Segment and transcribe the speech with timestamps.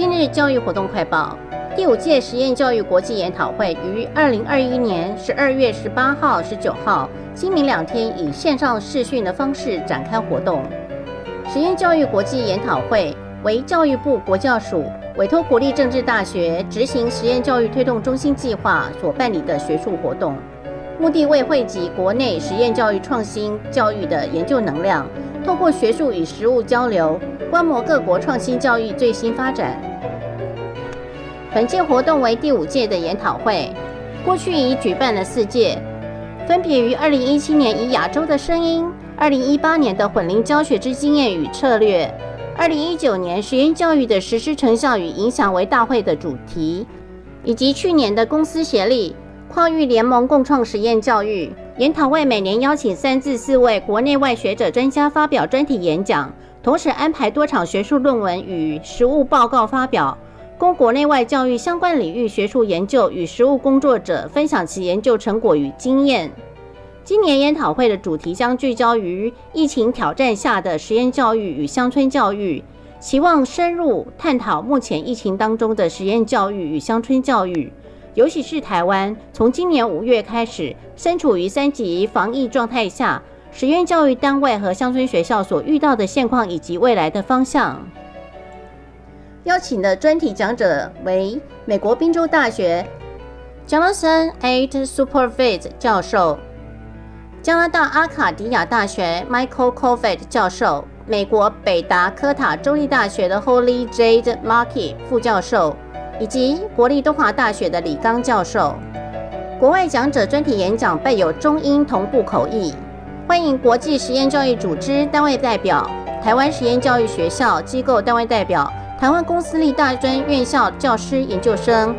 [0.00, 1.36] 今日教育活动快报：
[1.76, 10.64] 第五届实验教育国际研讨会于二零二一年十二月十八号、十九号，今明两天以线上视讯的方式展开活动。
[11.52, 14.86] 实验教育国际研讨会为教育部国教署
[15.18, 20.34] 委托国立政治大学执行实验教育推动中心计划所办理的学术活动，
[20.98, 25.06] 目的为汇集国内实验教育创新教育的研究能量，
[25.44, 27.18] 透过学术与实务交流，
[27.50, 29.80] 观摩各国创新教育最新发展。
[31.52, 33.70] 本届活动为第五届的研讨会，
[34.24, 35.78] 过去已举办了四届，
[36.46, 42.12] 分别于二零一七年以亚洲的声音、二零一八年的混龄教学之经验与策略、
[42.56, 46.86] 二零一九年实验教育的实施成效与影响为大会的主题，
[47.42, 49.16] 以及去年的公司协力
[49.48, 52.26] 跨域联盟共创实验教育研讨会。
[52.26, 56.30] 每年邀请三至四位国内外学者专家发表专题演讲，
[56.62, 60.16] 同时安排多场学术论文与实务报告发表。
[60.58, 66.30] 供国内外教育相关领域学术研究与实务工作者分享其研究成果与经验。
[67.02, 72.62] 今年研讨会的主题将聚焦于疫情挑战下的实验教育与乡村教育，
[73.00, 77.72] 期望深入探讨目前疫情当中的实验教育与乡村教育，
[78.14, 87.86] 尤其是台湾从今年五月开始身处于三级防疫状态下，实验教育单位和乡村学校所遇到的现况以及未来的方向。
[89.44, 92.86] 邀请的专题讲者为美国宾州大学
[93.66, 94.66] Jonathan A.
[94.66, 96.38] Superfit 教授，
[97.40, 105.74] 加拿大阿卡迪亚大学 Michael Coffett 教授，美国北达科塔州立大学的 Holly Jade Markey 副教授，
[106.20, 108.74] 以及国立东华大学的李刚教授。
[109.58, 112.74] 国外讲者专题演讲备有中英同步口译，
[113.26, 115.90] 欢迎国际实验教育组织单位代表、
[116.22, 118.70] 台湾实验教育学校机构单位代表。
[118.98, 121.96] 台湾公司立大专院校教师研究生、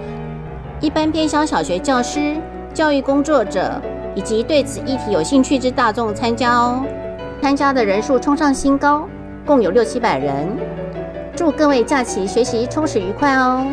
[0.79, 2.35] 一般偏乡小学教师、
[2.75, 3.81] 教育工作者
[4.13, 6.85] 以及对此议题有兴趣之大众参加哦。
[7.41, 9.07] 参加的人数冲上新高，
[9.47, 10.47] 共有六七百人。
[11.35, 13.65] 祝各位假期学习充实愉快哦！